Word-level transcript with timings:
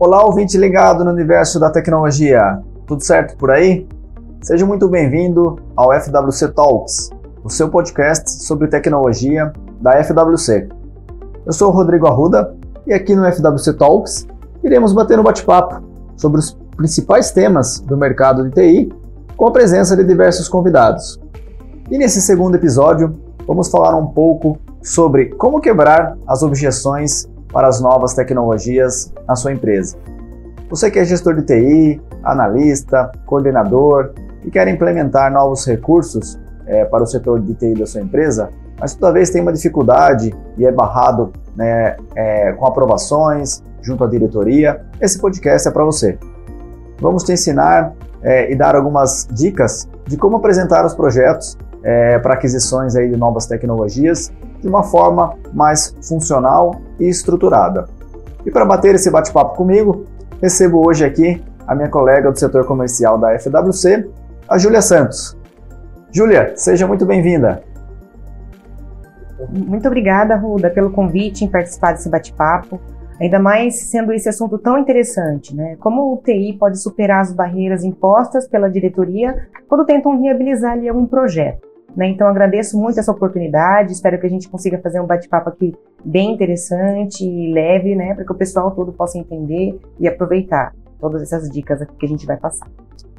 Olá, 0.00 0.24
ouvinte 0.24 0.56
ligado 0.56 1.04
no 1.04 1.10
universo 1.10 1.58
da 1.58 1.70
tecnologia. 1.70 2.62
Tudo 2.86 3.02
certo 3.02 3.36
por 3.36 3.50
aí? 3.50 3.84
Seja 4.40 4.64
muito 4.64 4.88
bem-vindo 4.88 5.58
ao 5.74 5.92
FWC 5.92 6.52
Talks, 6.52 7.10
o 7.42 7.50
seu 7.50 7.68
podcast 7.68 8.44
sobre 8.44 8.68
tecnologia 8.68 9.52
da 9.80 10.00
FWC. 10.04 10.68
Eu 11.44 11.52
sou 11.52 11.70
o 11.70 11.72
Rodrigo 11.72 12.06
Arruda 12.06 12.54
e 12.86 12.94
aqui 12.94 13.16
no 13.16 13.24
FWC 13.24 13.72
Talks 13.72 14.24
iremos 14.62 14.92
bater 14.92 15.18
um 15.18 15.24
bate-papo 15.24 15.82
sobre 16.16 16.38
os 16.38 16.52
principais 16.76 17.32
temas 17.32 17.80
do 17.80 17.96
mercado 17.96 18.48
de 18.48 18.52
TI 18.52 18.92
com 19.36 19.48
a 19.48 19.50
presença 19.50 19.96
de 19.96 20.04
diversos 20.04 20.48
convidados. 20.48 21.20
E 21.90 21.98
nesse 21.98 22.22
segundo 22.22 22.54
episódio, 22.54 23.18
vamos 23.44 23.68
falar 23.68 23.96
um 23.96 24.06
pouco 24.06 24.58
sobre 24.80 25.30
como 25.30 25.60
quebrar 25.60 26.16
as 26.24 26.44
objeções 26.44 27.28
para 27.52 27.68
as 27.68 27.80
novas 27.80 28.14
tecnologias 28.14 29.12
na 29.26 29.34
sua 29.34 29.52
empresa. 29.52 29.96
Você 30.70 30.90
que 30.90 30.98
é 30.98 31.04
gestor 31.04 31.34
de 31.34 31.42
TI, 31.42 32.00
analista, 32.22 33.10
coordenador 33.26 34.12
e 34.44 34.50
quer 34.50 34.68
implementar 34.68 35.32
novos 35.32 35.66
recursos 35.66 36.38
é, 36.66 36.84
para 36.84 37.02
o 37.02 37.06
setor 37.06 37.40
de 37.40 37.54
TI 37.54 37.74
da 37.74 37.86
sua 37.86 38.02
empresa, 38.02 38.50
mas 38.78 38.94
toda 38.94 39.12
vez 39.12 39.30
tem 39.30 39.40
uma 39.40 39.52
dificuldade 39.52 40.34
e 40.56 40.66
é 40.66 40.70
barrado 40.70 41.32
né, 41.56 41.96
é, 42.14 42.52
com 42.52 42.66
aprovações 42.66 43.62
junto 43.82 44.04
à 44.04 44.06
diretoria, 44.06 44.82
esse 45.00 45.18
podcast 45.18 45.66
é 45.66 45.70
para 45.70 45.84
você. 45.84 46.18
Vamos 47.00 47.24
te 47.24 47.32
ensinar 47.32 47.92
é, 48.22 48.50
e 48.52 48.56
dar 48.56 48.76
algumas 48.76 49.26
dicas 49.32 49.88
de 50.06 50.16
como 50.16 50.36
apresentar 50.36 50.84
os 50.84 50.94
projetos 50.94 51.56
é, 51.82 52.18
para 52.18 52.34
aquisições 52.34 52.94
aí 52.96 53.08
de 53.08 53.16
novas 53.16 53.46
tecnologias 53.46 54.32
de 54.60 54.68
uma 54.68 54.82
forma 54.82 55.34
mais 55.52 55.94
funcional 56.02 56.80
e 56.98 57.08
estruturada. 57.08 57.88
E 58.44 58.50
para 58.50 58.64
bater 58.64 58.94
esse 58.94 59.10
bate-papo 59.10 59.56
comigo, 59.56 60.04
recebo 60.40 60.86
hoje 60.86 61.04
aqui 61.04 61.42
a 61.66 61.74
minha 61.74 61.88
colega 61.88 62.32
do 62.32 62.38
setor 62.38 62.64
comercial 62.64 63.18
da 63.18 63.38
FWC, 63.38 64.08
a 64.48 64.56
Júlia 64.56 64.80
Santos. 64.80 65.36
Júlia, 66.10 66.52
seja 66.56 66.86
muito 66.86 67.04
bem-vinda. 67.04 67.62
Muito 69.50 69.86
obrigada, 69.86 70.34
Ruda, 70.34 70.70
pelo 70.70 70.90
convite 70.90 71.44
em 71.44 71.48
participar 71.48 71.92
desse 71.92 72.08
bate-papo. 72.08 72.80
Ainda 73.20 73.38
mais 73.38 73.90
sendo 73.90 74.12
esse 74.12 74.28
assunto 74.28 74.58
tão 74.58 74.78
interessante, 74.78 75.54
né? 75.54 75.76
Como 75.80 76.12
o 76.12 76.16
TI 76.18 76.56
pode 76.58 76.80
superar 76.80 77.20
as 77.20 77.32
barreiras 77.32 77.84
impostas 77.84 78.48
pela 78.48 78.70
diretoria 78.70 79.48
quando 79.68 79.84
tentam 79.84 80.18
viabilizar 80.18 80.72
ali 80.72 80.88
algum 80.88 81.04
projeto. 81.04 81.67
Né? 81.96 82.08
Então 82.08 82.26
agradeço 82.26 82.78
muito 82.78 83.00
essa 83.00 83.10
oportunidade, 83.10 83.92
espero 83.92 84.20
que 84.20 84.26
a 84.26 84.30
gente 84.30 84.48
consiga 84.48 84.78
fazer 84.78 85.00
um 85.00 85.06
bate-papo 85.06 85.48
aqui 85.48 85.74
bem 86.04 86.32
interessante 86.32 87.24
e 87.24 87.52
leve, 87.52 87.94
né, 87.96 88.14
para 88.14 88.24
que 88.24 88.32
o 88.32 88.36
pessoal 88.36 88.70
todo 88.70 88.92
possa 88.92 89.18
entender 89.18 89.78
e 89.98 90.06
aproveitar 90.06 90.72
todas 91.00 91.22
essas 91.22 91.50
dicas 91.50 91.82
aqui 91.82 91.92
que 91.98 92.06
a 92.06 92.08
gente 92.08 92.26
vai 92.26 92.36
passar. 92.36 92.68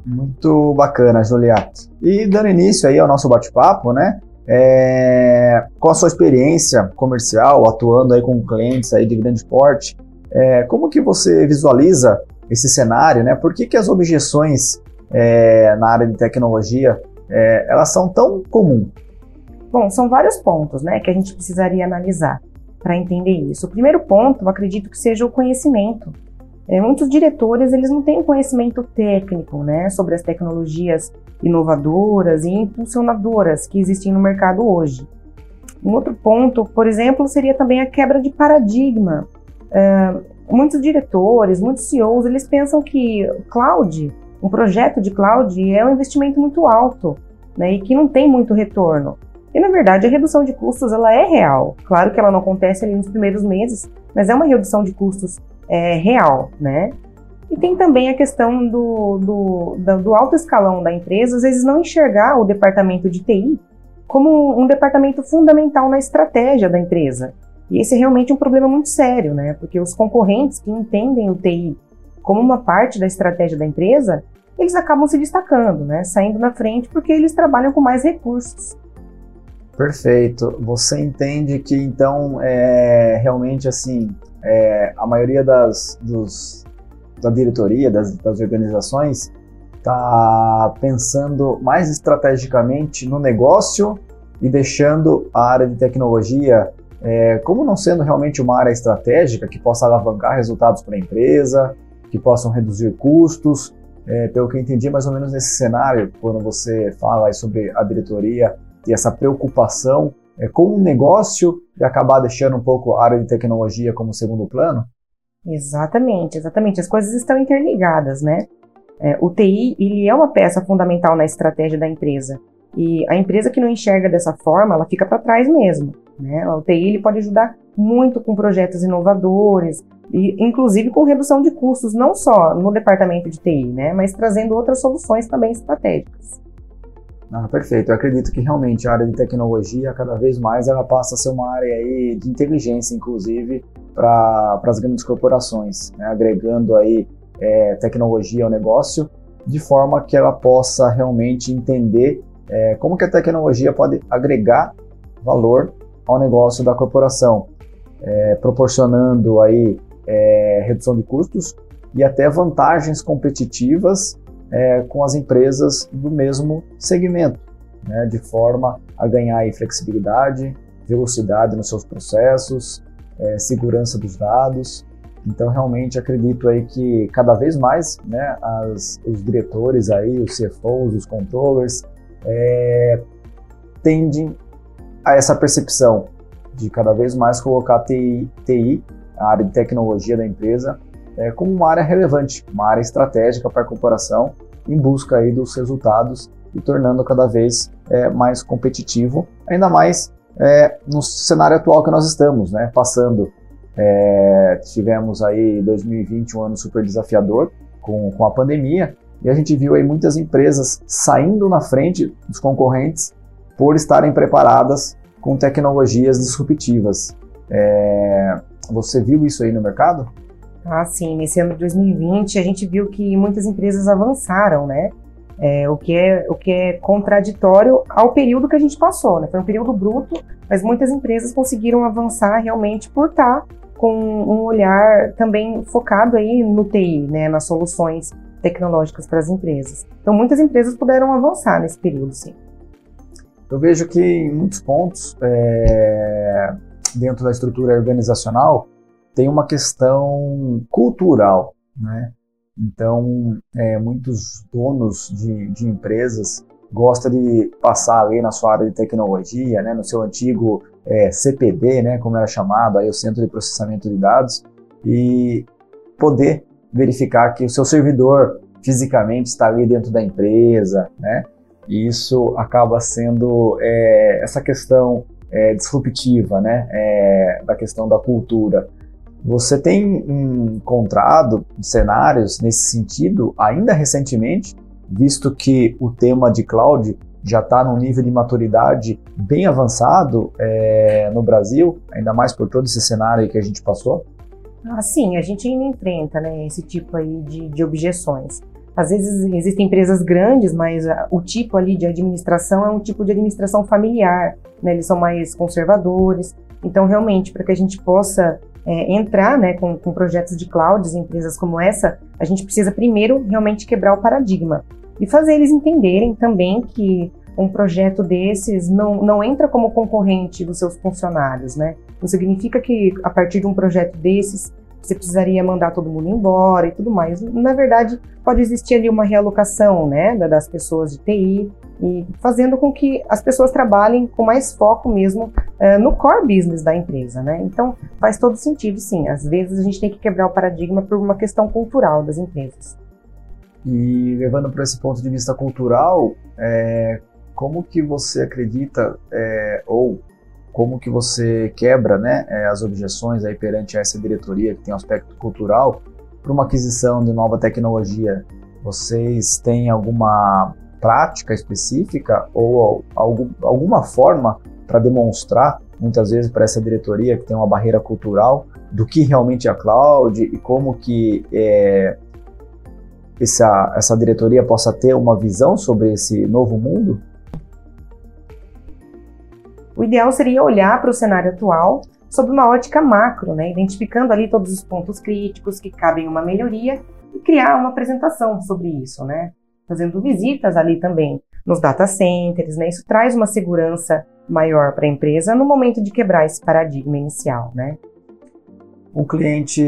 Muito 0.04 0.72
bacana, 0.74 1.22
Julia. 1.22 1.54
E 2.00 2.26
dando 2.26 2.48
início 2.48 2.88
aí 2.88 2.98
ao 2.98 3.06
nosso 3.06 3.28
bate-papo, 3.28 3.92
né? 3.92 4.20
É, 4.46 5.66
com 5.78 5.90
a 5.90 5.94
sua 5.94 6.08
experiência 6.08 6.90
comercial, 6.96 7.68
atuando 7.68 8.14
aí 8.14 8.22
com 8.22 8.44
clientes 8.44 8.92
aí 8.92 9.06
de 9.06 9.14
grande 9.14 9.44
porte, 9.44 9.96
é, 10.32 10.62
como 10.64 10.88
que 10.88 11.00
você 11.00 11.46
visualiza 11.46 12.20
esse 12.50 12.68
cenário, 12.68 13.22
né? 13.22 13.34
Por 13.34 13.54
que, 13.54 13.66
que 13.66 13.76
as 13.76 13.88
objeções 13.88 14.80
é, 15.10 15.76
na 15.76 15.88
área 15.88 16.06
de 16.06 16.14
tecnologia 16.14 17.00
é, 17.30 17.66
elas 17.70 17.92
são 17.92 18.08
tão 18.08 18.42
comuns? 18.50 18.88
Bom, 19.70 19.88
são 19.88 20.08
vários 20.08 20.36
pontos 20.38 20.82
né, 20.82 20.98
que 21.00 21.10
a 21.10 21.14
gente 21.14 21.32
precisaria 21.32 21.84
analisar 21.84 22.40
para 22.82 22.96
entender 22.96 23.32
isso. 23.32 23.66
O 23.66 23.70
primeiro 23.70 24.00
ponto, 24.00 24.44
eu 24.44 24.48
acredito 24.48 24.90
que 24.90 24.98
seja 24.98 25.24
o 25.24 25.30
conhecimento. 25.30 26.12
É, 26.68 26.80
muitos 26.80 27.08
diretores 27.08 27.72
eles 27.72 27.90
não 27.90 28.02
têm 28.02 28.22
conhecimento 28.22 28.82
técnico 28.82 29.62
né, 29.62 29.88
sobre 29.90 30.14
as 30.14 30.22
tecnologias 30.22 31.12
inovadoras 31.42 32.44
e 32.44 32.50
impulsionadoras 32.50 33.66
que 33.66 33.78
existem 33.78 34.12
no 34.12 34.20
mercado 34.20 34.66
hoje. 34.66 35.06
Um 35.84 35.92
outro 35.92 36.14
ponto, 36.14 36.64
por 36.64 36.86
exemplo, 36.86 37.26
seria 37.26 37.54
também 37.54 37.80
a 37.80 37.86
quebra 37.86 38.20
de 38.20 38.30
paradigma. 38.30 39.26
É, 39.70 40.14
muitos 40.48 40.80
diretores, 40.80 41.60
muitos 41.60 41.88
CEOs, 41.88 42.26
eles 42.26 42.46
pensam 42.46 42.82
que 42.82 43.26
cloud 43.48 44.12
um 44.42 44.48
projeto 44.48 45.00
de 45.00 45.10
cloud 45.10 45.72
é 45.72 45.84
um 45.84 45.92
investimento 45.92 46.40
muito 46.40 46.66
alto 46.66 47.16
né, 47.56 47.72
e 47.74 47.80
que 47.80 47.94
não 47.94 48.08
tem 48.08 48.28
muito 48.28 48.54
retorno. 48.54 49.18
E 49.52 49.60
na 49.60 49.68
verdade 49.68 50.06
a 50.06 50.10
redução 50.10 50.44
de 50.44 50.52
custos 50.52 50.92
ela 50.92 51.12
é 51.12 51.24
real. 51.26 51.76
Claro 51.84 52.12
que 52.12 52.20
ela 52.20 52.30
não 52.30 52.38
acontece 52.38 52.84
ali 52.84 52.94
nos 52.94 53.08
primeiros 53.08 53.42
meses, 53.42 53.90
mas 54.14 54.28
é 54.28 54.34
uma 54.34 54.46
redução 54.46 54.84
de 54.84 54.92
custos 54.92 55.38
é, 55.68 55.94
real, 55.94 56.50
né? 56.60 56.90
E 57.50 57.56
tem 57.56 57.76
também 57.76 58.08
a 58.08 58.14
questão 58.14 58.66
do, 58.68 59.18
do, 59.18 59.96
do, 60.02 60.14
alto 60.14 60.36
escalão 60.36 60.84
da 60.84 60.92
empresa, 60.92 61.36
às 61.36 61.42
vezes 61.42 61.64
não 61.64 61.80
enxergar 61.80 62.38
o 62.38 62.44
departamento 62.44 63.10
de 63.10 63.20
TI 63.24 63.58
como 64.06 64.60
um 64.60 64.66
departamento 64.68 65.22
fundamental 65.22 65.88
na 65.88 65.98
estratégia 65.98 66.68
da 66.68 66.78
empresa. 66.78 67.34
E 67.68 67.80
esse 67.80 67.94
é 67.94 67.98
realmente 67.98 68.32
um 68.32 68.36
problema 68.36 68.68
muito 68.68 68.88
sério, 68.88 69.34
né? 69.34 69.54
Porque 69.54 69.80
os 69.80 69.94
concorrentes 69.94 70.60
que 70.60 70.70
entendem 70.70 71.28
o 71.28 71.34
TI 71.34 71.76
como 72.22 72.40
uma 72.40 72.58
parte 72.58 72.98
da 72.98 73.06
estratégia 73.06 73.58
da 73.58 73.66
empresa, 73.66 74.22
eles 74.58 74.74
acabam 74.74 75.06
se 75.06 75.18
destacando, 75.18 75.84
né? 75.84 76.04
Saindo 76.04 76.38
na 76.38 76.52
frente 76.52 76.88
porque 76.88 77.12
eles 77.12 77.32
trabalham 77.32 77.72
com 77.72 77.80
mais 77.80 78.04
recursos. 78.04 78.76
Perfeito. 79.76 80.58
Você 80.60 81.00
entende 81.00 81.58
que 81.58 81.74
então 81.74 82.40
é 82.42 83.18
realmente 83.22 83.66
assim 83.66 84.10
é, 84.42 84.92
a 84.96 85.06
maioria 85.06 85.42
das 85.42 85.98
dos, 86.02 86.64
da 87.20 87.30
diretoria 87.30 87.90
das, 87.90 88.14
das 88.18 88.40
organizações 88.40 89.32
está 89.76 90.74
pensando 90.80 91.58
mais 91.62 91.90
estrategicamente 91.90 93.08
no 93.08 93.18
negócio 93.18 93.98
e 94.42 94.48
deixando 94.48 95.30
a 95.32 95.50
área 95.50 95.66
de 95.66 95.76
tecnologia 95.76 96.70
é, 97.02 97.38
como 97.38 97.64
não 97.64 97.76
sendo 97.76 98.02
realmente 98.02 98.42
uma 98.42 98.58
área 98.58 98.70
estratégica 98.70 99.48
que 99.48 99.58
possa 99.58 99.86
alavancar 99.86 100.36
resultados 100.36 100.82
para 100.82 100.96
a 100.96 100.98
empresa, 100.98 101.74
que 102.10 102.18
possam 102.18 102.50
reduzir 102.50 102.92
custos. 102.92 103.74
É, 104.06 104.28
pelo 104.28 104.48
que 104.48 104.56
eu 104.56 104.60
entendi, 104.60 104.90
mais 104.90 105.06
ou 105.06 105.12
menos 105.12 105.32
nesse 105.32 105.56
cenário, 105.56 106.12
quando 106.20 106.40
você 106.40 106.90
fala 106.92 107.32
sobre 107.32 107.70
a 107.76 107.82
diretoria 107.84 108.56
e 108.86 108.92
essa 108.92 109.10
preocupação 109.10 110.14
é, 110.38 110.48
com 110.48 110.74
o 110.74 110.80
negócio 110.80 111.60
e 111.78 111.84
acabar 111.84 112.20
deixando 112.20 112.56
um 112.56 112.62
pouco 112.62 112.96
a 112.96 113.04
área 113.04 113.20
de 113.20 113.26
tecnologia 113.26 113.92
como 113.92 114.12
segundo 114.12 114.46
plano? 114.46 114.84
Exatamente, 115.46 116.38
exatamente. 116.38 116.80
As 116.80 116.88
coisas 116.88 117.12
estão 117.14 117.38
interligadas, 117.38 118.22
né? 118.22 118.46
É, 119.00 119.16
o 119.20 119.30
TI 119.30 119.76
ele 119.78 120.08
é 120.08 120.14
uma 120.14 120.28
peça 120.28 120.64
fundamental 120.64 121.16
na 121.16 121.24
estratégia 121.24 121.78
da 121.78 121.88
empresa. 121.88 122.38
E 122.76 123.04
a 123.08 123.16
empresa 123.16 123.50
que 123.50 123.60
não 123.60 123.68
enxerga 123.68 124.08
dessa 124.08 124.34
forma, 124.34 124.74
ela 124.74 124.84
fica 124.84 125.06
para 125.06 125.18
trás 125.18 125.48
mesmo. 125.48 125.94
Né? 126.18 126.46
O 126.48 126.60
TI 126.62 126.88
ele 126.88 127.02
pode 127.02 127.18
ajudar 127.18 127.56
muito 127.76 128.20
com 128.20 128.34
projetos 128.34 128.82
inovadores, 128.82 129.82
e 130.12 130.36
inclusive 130.44 130.90
com 130.90 131.04
redução 131.04 131.40
de 131.40 131.50
custos, 131.50 131.94
não 131.94 132.14
só 132.14 132.54
no 132.54 132.70
departamento 132.70 133.28
de 133.30 133.38
TI, 133.38 133.66
né, 133.66 133.92
mas 133.92 134.12
trazendo 134.12 134.54
outras 134.54 134.80
soluções 134.80 135.26
também 135.26 135.52
estratégicas. 135.52 136.40
Ah, 137.32 137.46
perfeito. 137.48 137.90
Eu 137.90 137.94
acredito 137.94 138.32
que 138.32 138.40
realmente 138.40 138.88
a 138.88 138.92
área 138.92 139.06
de 139.06 139.12
tecnologia, 139.12 139.92
cada 139.92 140.16
vez 140.16 140.36
mais, 140.38 140.66
ela 140.66 140.82
passa 140.82 141.14
a 141.14 141.18
ser 141.18 141.28
uma 141.28 141.48
área 141.54 141.74
aí 141.74 142.16
de 142.16 142.28
inteligência, 142.28 142.94
inclusive, 142.94 143.64
para 143.94 144.60
as 144.64 144.80
grandes 144.80 145.04
corporações, 145.04 145.92
né, 145.96 146.06
agregando 146.06 146.76
aí 146.76 147.06
é, 147.40 147.76
tecnologia 147.76 148.44
ao 148.44 148.50
negócio, 148.50 149.08
de 149.46 149.60
forma 149.60 150.02
que 150.02 150.16
ela 150.16 150.32
possa 150.32 150.90
realmente 150.90 151.52
entender 151.52 152.22
é, 152.48 152.74
como 152.74 152.96
que 152.96 153.04
a 153.04 153.10
tecnologia 153.10 153.72
pode 153.72 154.00
agregar 154.10 154.74
valor 155.22 155.72
ao 156.06 156.18
negócio 156.18 156.64
da 156.64 156.74
corporação, 156.74 157.46
é, 158.02 158.34
proporcionando 158.34 159.40
aí 159.40 159.78
é, 160.10 160.64
redução 160.66 160.96
de 160.96 161.04
custos 161.04 161.54
e 161.94 162.02
até 162.02 162.28
vantagens 162.28 163.00
competitivas 163.00 164.18
é, 164.50 164.82
com 164.88 165.04
as 165.04 165.14
empresas 165.14 165.88
do 165.92 166.10
mesmo 166.10 166.64
segmento, 166.78 167.38
né, 167.86 168.06
de 168.06 168.18
forma 168.18 168.80
a 168.98 169.06
ganhar 169.06 169.38
aí 169.38 169.52
flexibilidade, 169.52 170.56
velocidade 170.88 171.56
nos 171.56 171.68
seus 171.68 171.84
processos, 171.84 172.82
é, 173.18 173.38
segurança 173.38 173.98
dos 173.98 174.16
dados. 174.16 174.84
Então, 175.26 175.48
realmente 175.48 175.98
acredito 175.98 176.48
aí 176.48 176.64
que 176.64 177.06
cada 177.08 177.34
vez 177.34 177.56
mais, 177.56 177.98
né, 178.04 178.36
as, 178.42 178.98
os 179.06 179.22
diretores 179.22 179.90
aí, 179.90 180.18
os 180.18 180.36
CFOs, 180.36 180.94
os 180.94 181.06
controllers, 181.06 181.82
é, 182.24 183.00
tendem 183.82 184.36
a 185.04 185.14
essa 185.14 185.36
percepção 185.36 186.06
de 186.54 186.68
cada 186.68 186.92
vez 186.92 187.14
mais 187.14 187.40
colocar 187.40 187.80
TI, 187.80 188.28
TI 188.44 188.82
a 189.20 189.26
área 189.28 189.44
de 189.44 189.52
tecnologia 189.52 190.16
da 190.16 190.26
empresa, 190.26 190.80
é, 191.16 191.30
como 191.30 191.52
uma 191.52 191.70
área 191.70 191.82
relevante, 191.82 192.44
uma 192.52 192.66
área 192.68 192.80
estratégica 192.80 193.48
para 193.50 193.62
a 193.62 193.64
corporação, 193.64 194.32
em 194.66 194.76
busca 194.76 195.18
aí 195.18 195.30
dos 195.30 195.54
resultados 195.54 196.30
e 196.54 196.60
tornando 196.60 197.04
cada 197.04 197.26
vez 197.26 197.70
é, 197.90 198.08
mais 198.08 198.42
competitivo, 198.42 199.28
ainda 199.46 199.68
mais 199.68 200.12
é, 200.38 200.78
no 200.90 201.02
cenário 201.02 201.56
atual 201.56 201.84
que 201.84 201.90
nós 201.90 202.06
estamos, 202.06 202.50
né, 202.50 202.70
passando 202.74 203.30
É, 203.76 204.60
tivemos 204.64 205.22
aí 205.22 205.62
2020 205.62 206.36
um 206.36 206.42
ano 206.42 206.56
super 206.56 206.82
desafiador 206.82 207.52
com, 207.80 208.10
com 208.10 208.24
a 208.26 208.30
pandemia 208.30 208.96
e 209.22 209.30
a 209.30 209.34
gente 209.34 209.56
viu 209.56 209.74
aí 209.74 209.82
muitas 209.82 210.16
empresas 210.16 210.82
saindo 210.86 211.48
na 211.48 211.60
frente 211.60 212.12
dos 212.28 212.40
concorrentes 212.40 213.14
por 213.56 213.76
estarem 213.76 214.12
preparadas 214.12 214.96
com 215.20 215.36
tecnologias 215.36 216.18
disruptivas. 216.18 217.16
É, 217.48 218.40
você 218.72 219.02
viu 219.02 219.24
isso 219.24 219.42
aí 219.42 219.52
no 219.52 219.60
mercado? 219.60 220.08
Ah, 220.64 220.84
sim. 220.84 221.16
Nesse 221.16 221.40
ano 221.40 221.52
de 221.52 221.58
2020, 221.60 222.38
a 222.38 222.42
gente 222.42 222.66
viu 222.66 222.88
que 222.88 223.16
muitas 223.16 223.46
empresas 223.46 223.88
avançaram, 223.88 224.66
né? 224.66 224.90
É, 225.38 225.68
o, 225.70 225.76
que 225.76 225.96
é, 225.96 226.26
o 226.28 226.34
que 226.34 226.50
é 226.50 226.72
contraditório 226.74 227.82
ao 227.88 228.12
período 228.12 228.46
que 228.46 228.56
a 228.56 228.58
gente 228.58 228.76
passou, 228.76 229.20
né? 229.20 229.28
Foi 229.30 229.40
um 229.40 229.44
período 229.44 229.72
bruto, 229.72 230.22
mas 230.48 230.62
muitas 230.62 230.90
empresas 230.90 231.32
conseguiram 231.32 231.82
avançar 231.82 232.38
realmente 232.38 232.90
por 232.90 233.08
estar 233.08 233.46
com 233.78 233.94
um 233.94 234.42
olhar 234.42 235.14
também 235.14 235.64
focado 235.64 236.18
aí 236.18 236.42
no 236.42 236.64
TI, 236.64 237.06
né? 237.10 237.28
Nas 237.28 237.46
soluções 237.46 238.10
tecnológicas 238.42 239.06
para 239.06 239.18
as 239.18 239.28
empresas. 239.28 239.86
Então, 240.02 240.12
muitas 240.12 240.38
empresas 240.38 240.74
puderam 240.74 241.12
avançar 241.12 241.60
nesse 241.60 241.78
período, 241.78 242.12
sim. 242.12 242.34
Eu 243.50 243.58
vejo 243.58 243.88
que 243.88 244.00
em 244.00 244.32
muitos 244.32 244.60
pontos, 244.60 245.16
é, 245.22 246.54
dentro 246.94 247.24
da 247.24 247.30
estrutura 247.30 247.74
organizacional, 247.74 248.68
tem 249.14 249.28
uma 249.28 249.46
questão 249.46 250.64
cultural, 250.70 251.54
né? 251.76 252.12
Então, 252.58 253.38
é, 253.56 253.78
muitos 253.78 254.44
donos 254.52 255.08
de, 255.16 255.48
de 255.48 255.66
empresas 255.66 256.44
gostam 256.72 257.10
de 257.10 257.50
passar 257.60 258.02
ali 258.02 258.20
na 258.20 258.30
sua 258.30 258.52
área 258.52 258.66
de 258.66 258.74
tecnologia, 258.74 259.62
né, 259.62 259.74
no 259.74 259.82
seu 259.82 260.02
antigo 260.02 260.62
é, 260.86 261.10
CPD, 261.10 261.82
né, 261.82 261.98
como 261.98 262.16
era 262.16 262.26
chamado, 262.26 262.78
aí 262.78 262.88
o 262.88 262.92
Centro 262.92 263.22
de 263.22 263.28
Processamento 263.28 263.88
de 263.88 263.96
Dados, 263.96 264.44
e 264.84 265.44
poder 265.98 266.44
verificar 266.72 267.32
que 267.32 267.44
o 267.44 267.48
seu 267.48 267.64
servidor 267.64 268.40
fisicamente 268.62 269.26
está 269.26 269.48
ali 269.48 269.66
dentro 269.66 269.90
da 269.90 270.02
empresa, 270.02 270.88
né? 270.98 271.24
E 271.68 271.86
isso 271.86 272.34
acaba 272.36 272.80
sendo 272.80 273.58
é, 273.60 274.20
essa 274.22 274.40
questão 274.40 275.04
é, 275.30 275.54
disruptiva, 275.54 276.40
né? 276.40 276.68
É, 276.70 277.42
da 277.44 277.54
questão 277.54 277.88
da 277.88 277.98
cultura. 277.98 278.68
Você 279.24 279.60
tem 279.60 279.98
encontrado 280.56 281.44
cenários 281.60 282.40
nesse 282.40 282.70
sentido 282.70 283.34
ainda 283.38 283.72
recentemente, 283.72 284.56
visto 284.88 285.34
que 285.34 285.76
o 285.78 285.90
tema 285.90 286.30
de 286.30 286.42
cloud 286.42 286.96
já 287.22 287.40
está 287.40 287.62
num 287.62 287.76
nível 287.76 288.02
de 288.02 288.10
maturidade 288.10 288.98
bem 289.14 289.44
avançado 289.44 290.32
é, 290.38 291.10
no 291.12 291.22
Brasil, 291.22 291.78
ainda 291.92 292.14
mais 292.14 292.32
por 292.32 292.48
todo 292.48 292.64
esse 292.64 292.80
cenário 292.80 293.28
que 293.28 293.36
a 293.36 293.42
gente 293.42 293.62
passou? 293.62 294.06
Ah, 294.64 294.80
sim, 294.82 295.16
a 295.16 295.22
gente 295.22 295.48
ainda 295.48 295.64
enfrenta 295.64 296.20
né, 296.20 296.46
esse 296.46 296.62
tipo 296.62 296.96
aí 296.96 297.22
de, 297.22 297.48
de 297.48 297.64
objeções. 297.64 298.40
Às 298.80 298.90
vezes 298.90 299.24
existem 299.32 299.66
empresas 299.66 300.02
grandes, 300.02 300.54
mas 300.54 300.86
a, 300.86 301.06
o 301.10 301.20
tipo 301.20 301.56
ali 301.56 301.76
de 301.76 301.86
administração 301.86 302.64
é 302.64 302.70
um 302.70 302.80
tipo 302.80 303.04
de 303.04 303.12
administração 303.12 303.64
familiar, 303.64 304.36
né, 304.62 304.72
eles 304.72 304.86
são 304.86 304.98
mais 304.98 305.34
conservadores. 305.34 306.34
Então, 306.64 306.86
realmente, 306.86 307.32
para 307.32 307.44
que 307.44 307.52
a 307.52 307.56
gente 307.56 307.80
possa 307.82 308.40
é, 308.66 308.92
entrar 308.92 309.38
né, 309.38 309.54
com, 309.54 309.76
com 309.76 309.92
projetos 309.92 310.36
de 310.36 310.46
clouds 310.46 310.94
em 310.94 311.00
empresas 311.00 311.36
como 311.36 311.60
essa, 311.60 311.98
a 312.18 312.24
gente 312.24 312.44
precisa 312.44 312.72
primeiro 312.72 313.24
realmente 313.28 313.66
quebrar 313.66 313.94
o 313.94 314.00
paradigma 314.00 314.64
e 315.00 315.06
fazer 315.06 315.34
eles 315.34 315.50
entenderem 315.50 316.14
também 316.14 316.60
que 316.60 317.10
um 317.36 317.48
projeto 317.48 318.02
desses 318.02 318.68
não, 318.68 319.02
não 319.02 319.24
entra 319.24 319.48
como 319.48 319.70
concorrente 319.70 320.44
dos 320.44 320.58
seus 320.58 320.76
funcionários, 320.76 321.56
né? 321.56 321.74
Não 322.00 322.08
significa 322.08 322.60
que 322.60 322.92
a 323.02 323.08
partir 323.08 323.40
de 323.40 323.46
um 323.46 323.54
projeto 323.54 323.96
desses 323.96 324.52
você 324.80 324.94
precisaria 324.94 325.42
mandar 325.44 325.72
todo 325.72 325.90
mundo 325.90 326.08
embora 326.08 326.68
e 326.68 326.70
tudo 326.72 326.90
mais. 326.90 327.20
Na 327.20 327.52
verdade, 327.52 328.00
pode 328.24 328.40
existir 328.40 328.76
ali 328.76 328.88
uma 328.88 329.04
realocação, 329.04 329.86
né, 329.86 330.16
das 330.16 330.48
pessoas 330.48 330.92
de 330.92 330.98
TI 330.98 331.52
e 331.82 332.06
fazendo 332.20 332.58
com 332.58 332.72
que 332.72 333.02
as 333.08 333.22
pessoas 333.22 333.50
trabalhem 333.50 334.06
com 334.06 334.24
mais 334.24 334.52
foco 334.52 334.88
mesmo 334.88 335.32
uh, 335.58 335.78
no 335.80 335.96
core 335.96 336.22
business 336.22 336.62
da 336.62 336.74
empresa, 336.74 337.22
né? 337.22 337.40
Então, 337.42 337.74
faz 337.98 338.18
todo 338.18 338.36
sentido, 338.36 338.78
sim. 338.78 339.08
Às 339.08 339.24
vezes 339.24 339.58
a 339.58 339.62
gente 339.62 339.80
tem 339.80 339.90
que 339.90 339.98
quebrar 339.98 340.26
o 340.26 340.30
paradigma 340.30 340.82
por 340.82 340.98
uma 340.98 341.14
questão 341.14 341.48
cultural 341.48 342.02
das 342.02 342.18
empresas. 342.18 342.76
E 343.64 344.16
levando 344.18 344.50
para 344.50 344.62
esse 344.62 344.78
ponto 344.78 345.02
de 345.02 345.08
vista 345.08 345.34
cultural, 345.34 346.14
é, 346.38 347.00
como 347.34 347.62
que 347.62 347.80
você 347.80 348.22
acredita 348.22 348.98
é, 349.10 349.49
como 350.60 350.78
que 350.78 350.90
você 350.90 351.50
quebra 351.56 351.96
né, 351.96 352.26
é, 352.28 352.46
as 352.48 352.62
objeções 352.62 353.24
aí 353.24 353.34
perante 353.34 353.78
essa 353.78 353.98
diretoria 353.98 354.54
que 354.54 354.60
tem 354.60 354.74
um 354.74 354.76
aspecto 354.76 355.16
cultural 355.16 355.80
para 356.22 356.30
uma 356.30 356.44
aquisição 356.44 357.02
de 357.02 357.14
nova 357.14 357.38
tecnologia? 357.38 358.26
Vocês 358.62 359.38
têm 359.38 359.70
alguma 359.70 360.54
prática 360.78 361.32
específica 361.32 362.28
ou 362.34 362.84
algum, 362.94 363.30
alguma 363.40 363.82
forma 363.84 364.36
para 364.66 364.78
demonstrar, 364.78 365.62
muitas 365.80 366.10
vezes, 366.10 366.30
para 366.30 366.44
essa 366.44 366.60
diretoria 366.60 367.16
que 367.16 367.24
tem 367.24 367.34
uma 367.34 367.46
barreira 367.46 367.80
cultural 367.80 368.46
do 368.70 368.84
que 368.84 369.00
realmente 369.00 369.48
é 369.48 369.50
a 369.50 369.54
cloud 369.54 370.22
e 370.22 370.36
como 370.36 370.74
que 370.74 371.24
é, 371.32 371.96
essa, 373.18 373.72
essa 373.74 373.96
diretoria 373.96 374.44
possa 374.44 374.74
ter 374.74 374.92
uma 374.92 375.18
visão 375.18 375.56
sobre 375.56 375.94
esse 375.94 376.26
novo 376.26 376.58
mundo? 376.58 377.00
O 379.76 379.84
ideal 379.84 380.10
seria 380.12 380.42
olhar 380.42 380.80
para 380.80 380.90
o 380.90 380.94
cenário 380.94 381.32
atual 381.32 381.82
sob 382.08 382.30
uma 382.30 382.48
ótica 382.48 382.82
macro, 382.82 383.34
né, 383.34 383.50
identificando 383.50 384.12
ali 384.12 384.28
todos 384.28 384.52
os 384.52 384.64
pontos 384.64 384.98
críticos 384.98 385.60
que 385.60 385.70
cabem 385.70 386.08
uma 386.08 386.20
melhoria 386.20 386.80
e 387.14 387.20
criar 387.20 387.56
uma 387.56 387.68
apresentação 387.68 388.40
sobre 388.42 388.68
isso, 388.68 389.04
né, 389.04 389.32
fazendo 389.68 390.00
visitas 390.00 390.56
ali 390.56 390.80
também 390.80 391.22
nos 391.46 391.60
data 391.60 391.86
centers, 391.86 392.56
né, 392.56 392.68
isso 392.68 392.84
traz 392.84 393.14
uma 393.14 393.26
segurança 393.26 394.04
maior 394.28 394.74
para 394.74 394.86
a 394.86 394.88
empresa 394.88 395.34
no 395.34 395.44
momento 395.44 395.82
de 395.82 395.92
quebrar 395.92 396.26
esse 396.26 396.40
paradigma 396.40 396.98
inicial, 396.98 397.52
né. 397.54 397.78
O 398.92 399.04
cliente, 399.06 399.64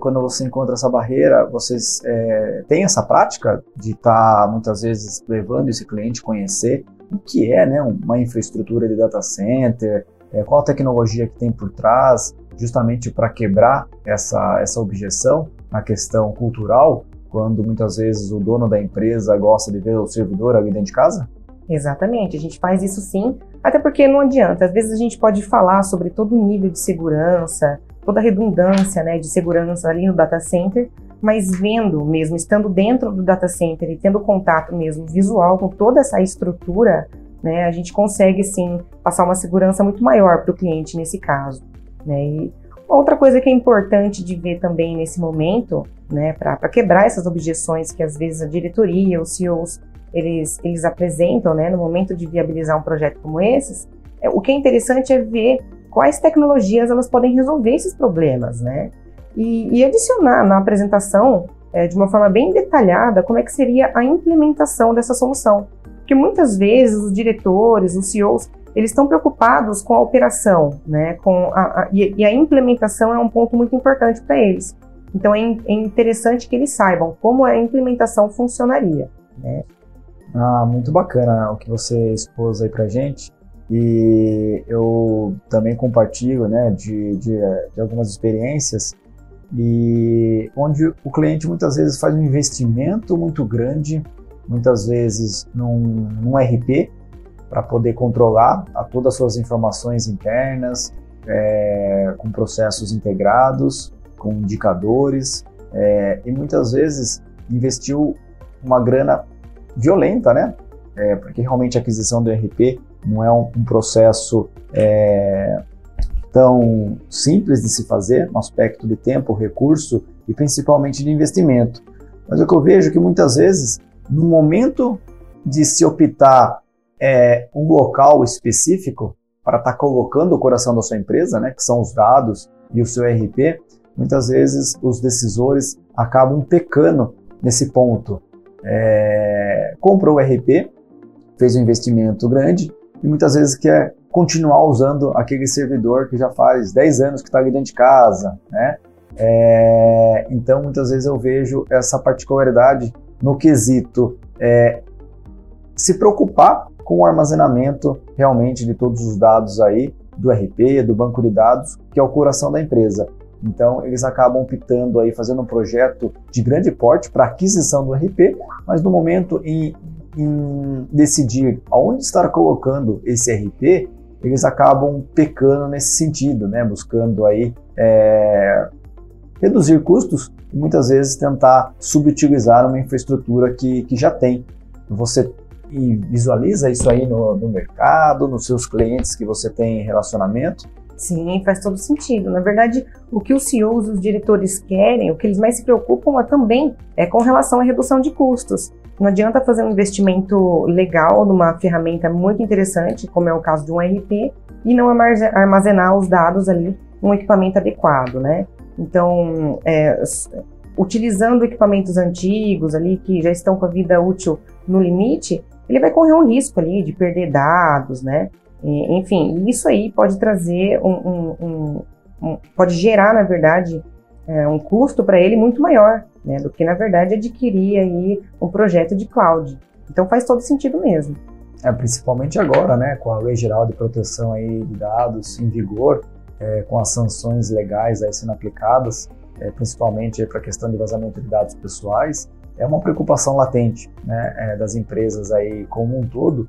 quando 0.00 0.20
você 0.20 0.44
encontra 0.44 0.74
essa 0.74 0.90
barreira, 0.90 1.46
vocês 1.46 2.02
é, 2.04 2.64
têm 2.66 2.82
essa 2.82 3.04
prática 3.04 3.62
de 3.76 3.92
estar 3.92 4.46
tá, 4.46 4.50
muitas 4.50 4.82
vezes 4.82 5.24
levando 5.28 5.68
esse 5.68 5.86
cliente 5.86 6.20
conhecer 6.20 6.84
o 7.10 7.18
que 7.18 7.52
é 7.52 7.66
né, 7.66 7.82
uma 7.82 8.18
infraestrutura 8.18 8.88
de 8.88 8.96
data 8.96 9.20
center, 9.22 10.06
é, 10.32 10.42
qual 10.42 10.60
a 10.60 10.64
tecnologia 10.64 11.26
que 11.26 11.38
tem 11.38 11.50
por 11.50 11.70
trás, 11.70 12.34
justamente 12.56 13.10
para 13.10 13.28
quebrar 13.28 13.86
essa, 14.04 14.60
essa 14.60 14.80
objeção 14.80 15.48
na 15.70 15.82
questão 15.82 16.32
cultural, 16.32 17.04
quando 17.30 17.62
muitas 17.62 17.96
vezes 17.96 18.30
o 18.32 18.38
dono 18.38 18.68
da 18.68 18.80
empresa 18.80 19.36
gosta 19.36 19.70
de 19.70 19.78
ver 19.78 19.98
o 19.98 20.06
servidor 20.06 20.56
ali 20.56 20.70
dentro 20.70 20.86
de 20.86 20.92
casa? 20.92 21.28
Exatamente, 21.68 22.36
a 22.36 22.40
gente 22.40 22.58
faz 22.58 22.82
isso 22.82 23.00
sim, 23.00 23.38
até 23.62 23.78
porque 23.78 24.08
não 24.08 24.20
adianta. 24.20 24.64
Às 24.64 24.72
vezes 24.72 24.92
a 24.92 24.96
gente 24.96 25.18
pode 25.18 25.42
falar 25.42 25.82
sobre 25.82 26.08
todo 26.08 26.34
o 26.34 26.46
nível 26.46 26.70
de 26.70 26.78
segurança, 26.78 27.78
toda 28.04 28.20
a 28.20 28.22
redundância 28.22 29.02
né, 29.02 29.18
de 29.18 29.28
segurança 29.28 29.88
ali 29.88 30.06
no 30.06 30.14
data 30.14 30.40
center, 30.40 30.88
mas 31.20 31.50
vendo 31.50 32.04
mesmo, 32.04 32.36
estando 32.36 32.68
dentro 32.68 33.12
do 33.12 33.22
data 33.22 33.48
center 33.48 33.90
e 33.90 33.96
tendo 33.96 34.20
contato 34.20 34.74
mesmo 34.74 35.06
visual 35.06 35.58
com 35.58 35.68
toda 35.68 36.00
essa 36.00 36.20
estrutura, 36.20 37.08
né, 37.42 37.64
a 37.64 37.70
gente 37.70 37.92
consegue 37.92 38.42
sim 38.44 38.80
passar 39.02 39.24
uma 39.24 39.34
segurança 39.34 39.82
muito 39.82 40.02
maior 40.02 40.42
para 40.42 40.52
o 40.52 40.54
cliente 40.54 40.96
nesse 40.96 41.18
caso. 41.18 41.62
Né? 42.04 42.24
E 42.24 42.52
outra 42.88 43.16
coisa 43.16 43.40
que 43.40 43.48
é 43.48 43.52
importante 43.52 44.24
de 44.24 44.34
ver 44.36 44.60
também 44.60 44.96
nesse 44.96 45.20
momento, 45.20 45.86
né, 46.10 46.32
para 46.32 46.68
quebrar 46.68 47.06
essas 47.06 47.26
objeções 47.26 47.92
que 47.92 48.02
às 48.02 48.16
vezes 48.16 48.42
a 48.42 48.46
diretoria, 48.46 49.20
os 49.20 49.36
CEOs, 49.36 49.80
eles, 50.12 50.58
eles 50.64 50.84
apresentam 50.84 51.54
né, 51.54 51.68
no 51.68 51.78
momento 51.78 52.16
de 52.16 52.26
viabilizar 52.26 52.78
um 52.78 52.82
projeto 52.82 53.18
como 53.20 53.40
esses, 53.40 53.88
é, 54.20 54.28
o 54.28 54.40
que 54.40 54.50
é 54.50 54.54
interessante 54.54 55.12
é 55.12 55.20
ver 55.20 55.58
quais 55.90 56.18
tecnologias 56.18 56.90
elas 56.90 57.08
podem 57.08 57.34
resolver 57.34 57.74
esses 57.74 57.94
problemas, 57.94 58.60
né? 58.60 58.90
E, 59.38 59.78
e 59.78 59.84
adicionar 59.84 60.44
na 60.44 60.58
apresentação, 60.58 61.46
é, 61.72 61.86
de 61.86 61.94
uma 61.94 62.08
forma 62.08 62.28
bem 62.28 62.52
detalhada, 62.52 63.22
como 63.22 63.38
é 63.38 63.42
que 63.44 63.52
seria 63.52 63.92
a 63.94 64.02
implementação 64.02 64.92
dessa 64.92 65.14
solução. 65.14 65.68
Porque 65.98 66.14
muitas 66.14 66.58
vezes 66.58 66.96
os 66.96 67.12
diretores, 67.12 67.94
os 67.94 68.10
CEOs, 68.10 68.50
eles 68.74 68.90
estão 68.90 69.06
preocupados 69.06 69.80
com 69.80 69.94
a 69.94 70.00
operação, 70.00 70.80
né? 70.86 71.14
Com 71.14 71.50
a, 71.54 71.60
a, 71.60 71.88
e, 71.92 72.24
a 72.24 72.32
implementação 72.32 73.14
é 73.14 73.18
um 73.18 73.28
ponto 73.28 73.56
muito 73.56 73.74
importante 73.76 74.20
para 74.22 74.36
eles. 74.36 74.76
Então 75.14 75.34
é, 75.34 75.40
é, 75.40 75.72
interessante 75.72 76.48
que 76.48 76.56
eles 76.56 76.70
saibam 76.70 77.16
como 77.20 77.44
a 77.44 77.56
implementação 77.56 78.28
funcionaria. 78.28 79.08
Né? 79.38 79.62
Ah, 80.34 80.66
muito 80.66 80.90
bacana 80.90 81.52
o 81.52 81.56
que 81.56 81.70
você 81.70 82.12
expôs 82.12 82.60
aí 82.60 82.68
para 82.68 82.88
gente. 82.88 83.30
E 83.70 84.64
eu 84.66 85.34
também 85.48 85.76
compartilho 85.76 86.48
né, 86.48 86.70
de, 86.70 87.16
de, 87.16 87.38
de 87.74 87.80
algumas 87.80 88.08
experiências 88.08 88.94
e 89.56 90.50
onde 90.56 90.92
o 91.04 91.10
cliente 91.10 91.46
muitas 91.46 91.76
vezes 91.76 91.98
faz 91.98 92.14
um 92.14 92.22
investimento 92.22 93.16
muito 93.16 93.44
grande, 93.44 94.02
muitas 94.46 94.86
vezes 94.86 95.46
num, 95.54 95.78
num 96.20 96.36
RP, 96.36 96.90
para 97.48 97.62
poder 97.62 97.94
controlar 97.94 98.64
a 98.74 98.84
todas 98.84 99.14
as 99.14 99.16
suas 99.16 99.36
informações 99.36 100.06
internas, 100.06 100.92
é, 101.26 102.14
com 102.18 102.30
processos 102.30 102.92
integrados, 102.92 103.92
com 104.18 104.32
indicadores, 104.32 105.44
é, 105.72 106.20
e 106.24 106.32
muitas 106.32 106.72
vezes 106.72 107.22
investiu 107.50 108.14
uma 108.62 108.80
grana 108.80 109.24
violenta, 109.76 110.34
né? 110.34 110.54
É, 110.96 111.16
porque 111.16 111.40
realmente 111.40 111.78
a 111.78 111.80
aquisição 111.80 112.22
do 112.22 112.30
ERP 112.30 112.80
não 113.06 113.22
é 113.22 113.30
um, 113.30 113.50
um 113.56 113.64
processo 113.64 114.48
é, 114.72 115.62
tão 116.32 116.98
simples 117.08 117.62
de 117.62 117.68
se 117.68 117.86
fazer, 117.86 118.30
no 118.30 118.38
aspecto 118.38 118.86
de 118.86 118.96
tempo, 118.96 119.32
recurso 119.32 120.04
e 120.26 120.34
principalmente 120.34 121.02
de 121.02 121.10
investimento. 121.10 121.82
Mas 122.28 122.40
o 122.40 122.46
que 122.46 122.54
eu 122.54 122.60
vejo 122.60 122.90
é 122.90 122.92
que 122.92 122.98
muitas 122.98 123.36
vezes, 123.36 123.78
no 124.10 124.24
momento 124.24 124.98
de 125.44 125.64
se 125.64 125.84
optar 125.84 126.60
é, 127.00 127.48
um 127.54 127.66
local 127.66 128.22
específico 128.22 129.16
para 129.42 129.58
estar 129.58 129.72
tá 129.72 129.78
colocando 129.78 130.34
o 130.34 130.38
coração 130.38 130.74
da 130.74 130.82
sua 130.82 130.98
empresa, 130.98 131.40
né, 131.40 131.52
que 131.52 131.62
são 131.62 131.80
os 131.80 131.94
dados 131.94 132.50
e 132.74 132.82
o 132.82 132.86
seu 132.86 133.04
RP, 133.04 133.60
muitas 133.96 134.28
vezes 134.28 134.74
os 134.82 135.00
decisores 135.00 135.78
acabam 135.96 136.42
pecando 136.42 137.14
nesse 137.42 137.72
ponto. 137.72 138.20
É, 138.64 139.74
comprou 139.80 140.16
o 140.16 140.20
RP, 140.20 140.70
fez 141.38 141.56
um 141.56 141.62
investimento 141.62 142.28
grande 142.28 142.72
e 143.02 143.06
muitas 143.06 143.34
vezes 143.34 143.56
quer 143.56 143.94
continuar 144.10 144.64
usando 144.64 145.12
aquele 145.16 145.46
servidor 145.46 146.08
que 146.08 146.16
já 146.16 146.30
faz 146.30 146.72
10 146.72 147.00
anos 147.00 147.22
que 147.22 147.28
está 147.28 147.38
ali 147.38 147.50
dentro 147.50 147.66
de 147.66 147.74
casa, 147.74 148.38
né? 148.50 148.76
É, 149.16 150.26
então, 150.30 150.62
muitas 150.62 150.90
vezes 150.90 151.06
eu 151.06 151.18
vejo 151.18 151.64
essa 151.70 151.98
particularidade 151.98 152.92
no 153.20 153.36
quesito 153.36 154.16
é, 154.38 154.82
se 155.74 155.98
preocupar 155.98 156.68
com 156.84 156.98
o 156.98 157.04
armazenamento 157.04 157.98
realmente 158.16 158.64
de 158.64 158.74
todos 158.74 159.04
os 159.04 159.16
dados 159.16 159.60
aí 159.60 159.92
do 160.16 160.30
RP, 160.30 160.82
do 160.86 160.94
banco 160.94 161.20
de 161.20 161.30
dados, 161.30 161.76
que 161.92 161.98
é 161.98 162.02
o 162.02 162.08
coração 162.08 162.50
da 162.50 162.60
empresa. 162.60 163.08
Então, 163.42 163.84
eles 163.84 164.02
acabam 164.02 164.42
optando 164.42 164.98
aí, 164.98 165.12
fazendo 165.12 165.42
um 165.42 165.44
projeto 165.44 166.12
de 166.30 166.42
grande 166.42 166.72
porte 166.72 167.10
para 167.10 167.24
aquisição 167.24 167.84
do 167.84 167.92
RP, 167.92 168.36
mas 168.66 168.82
no 168.82 168.90
momento 168.90 169.40
em, 169.44 169.74
em 170.16 170.88
decidir 170.92 171.60
aonde 171.70 172.02
estar 172.02 172.28
colocando 172.30 173.00
esse 173.04 173.32
RP, 173.32 173.88
eles 174.22 174.44
acabam 174.44 175.04
pecando 175.14 175.68
nesse 175.68 175.96
sentido, 175.96 176.48
né? 176.48 176.64
buscando 176.64 177.24
aí 177.24 177.54
é, 177.76 178.68
reduzir 179.40 179.80
custos 179.80 180.32
e 180.52 180.56
muitas 180.56 180.88
vezes 180.88 181.16
tentar 181.16 181.74
subutilizar 181.78 182.66
uma 182.66 182.78
infraestrutura 182.78 183.52
que, 183.52 183.82
que 183.82 183.96
já 183.96 184.10
tem. 184.10 184.44
Você 184.88 185.30
visualiza 186.10 186.70
isso 186.70 186.88
aí 186.90 187.06
no, 187.06 187.36
no 187.36 187.48
mercado, 187.48 188.26
nos 188.26 188.46
seus 188.46 188.66
clientes 188.66 189.14
que 189.14 189.24
você 189.24 189.50
tem 189.50 189.82
relacionamento? 189.82 190.68
Sim, 190.96 191.40
faz 191.44 191.60
todo 191.60 191.76
sentido. 191.76 192.30
Na 192.30 192.40
verdade, 192.40 192.84
o 193.12 193.20
que 193.20 193.32
os 193.32 193.44
CEOs, 193.44 193.88
os 193.88 194.00
diretores 194.00 194.58
querem, 194.58 195.10
o 195.12 195.16
que 195.16 195.26
eles 195.26 195.38
mais 195.38 195.56
se 195.56 195.64
preocupam 195.64 196.18
é 196.18 196.24
também 196.24 196.74
é 196.96 197.06
com 197.06 197.22
relação 197.22 197.60
à 197.60 197.62
redução 197.62 198.00
de 198.00 198.10
custos. 198.10 198.72
Não 198.98 199.08
adianta 199.08 199.40
fazer 199.40 199.62
um 199.62 199.70
investimento 199.70 200.64
legal 200.64 201.24
numa 201.24 201.56
ferramenta 201.58 202.10
muito 202.10 202.42
interessante, 202.42 203.06
como 203.06 203.28
é 203.28 203.32
o 203.32 203.40
caso 203.40 203.64
de 203.64 203.72
um 203.72 203.78
RP, 203.78 204.32
e 204.64 204.74
não 204.74 204.88
armazenar 204.88 205.96
os 205.96 206.08
dados 206.08 206.48
ali 206.48 206.76
num 207.00 207.14
equipamento 207.14 207.58
adequado, 207.58 208.20
né? 208.20 208.46
Então, 208.76 209.60
é, 209.64 210.02
utilizando 210.76 211.44
equipamentos 211.44 211.96
antigos 211.96 212.74
ali 212.74 212.96
que 212.96 213.22
já 213.22 213.30
estão 213.30 213.56
com 213.56 213.66
a 213.66 213.68
vida 213.68 214.00
útil 214.00 214.38
no 214.66 214.80
limite, 214.80 215.44
ele 215.68 215.80
vai 215.80 215.90
correr 215.90 216.12
um 216.12 216.26
risco 216.26 216.60
ali 216.60 216.82
de 216.82 216.92
perder 216.92 217.30
dados, 217.30 218.02
né? 218.02 218.30
E, 218.62 218.98
enfim, 218.98 219.44
isso 219.48 219.68
aí 219.68 219.92
pode 219.92 220.18
trazer 220.18 220.80
um, 220.82 220.90
um, 220.90 221.36
um, 221.40 221.82
um 222.22 222.38
pode 222.56 222.74
gerar, 222.74 223.14
na 223.14 223.22
verdade, 223.22 223.82
é, 224.26 224.46
um 224.46 224.58
custo 224.58 225.04
para 225.04 225.20
ele 225.20 225.36
muito 225.36 225.60
maior, 225.60 226.04
né, 226.28 226.36
do 226.36 226.50
que 226.50 226.64
na 226.64 226.74
verdade 226.74 227.14
adquirir 227.14 227.78
aí 227.78 228.22
um 228.40 228.48
projeto 228.48 228.94
de 228.94 229.06
cloud. 229.06 229.58
Então 229.90 230.06
faz 230.06 230.24
todo 230.24 230.40
sentido 230.42 230.78
mesmo. 230.78 231.16
É, 231.64 231.72
principalmente 231.72 232.38
agora, 232.38 232.76
né, 232.76 232.96
com 232.96 233.10
a 233.10 233.18
Lei 233.18 233.34
Geral 233.34 233.66
de 233.66 233.72
Proteção 233.72 234.32
aí 234.32 234.62
de 234.62 234.74
Dados 234.76 235.40
em 235.40 235.48
vigor, 235.48 236.04
é, 236.38 236.62
com 236.62 236.78
as 236.78 236.90
sanções 236.90 237.50
legais 237.50 238.02
aí 238.02 238.12
sendo 238.12 238.32
aplicadas, 238.32 239.08
é, 239.40 239.50
principalmente 239.50 240.24
para 240.26 240.38
a 240.38 240.42
questão 240.42 240.70
de 240.70 240.76
vazamento 240.76 241.20
de 241.20 241.28
dados 241.28 241.54
pessoais, 241.54 242.28
é 242.58 242.66
uma 242.66 242.80
preocupação 242.80 243.36
latente 243.36 243.90
né, 244.04 244.34
é, 244.36 244.56
das 244.56 244.74
empresas 244.74 245.32
aí 245.32 245.66
como 245.66 245.98
um 245.98 246.06
todo 246.06 246.48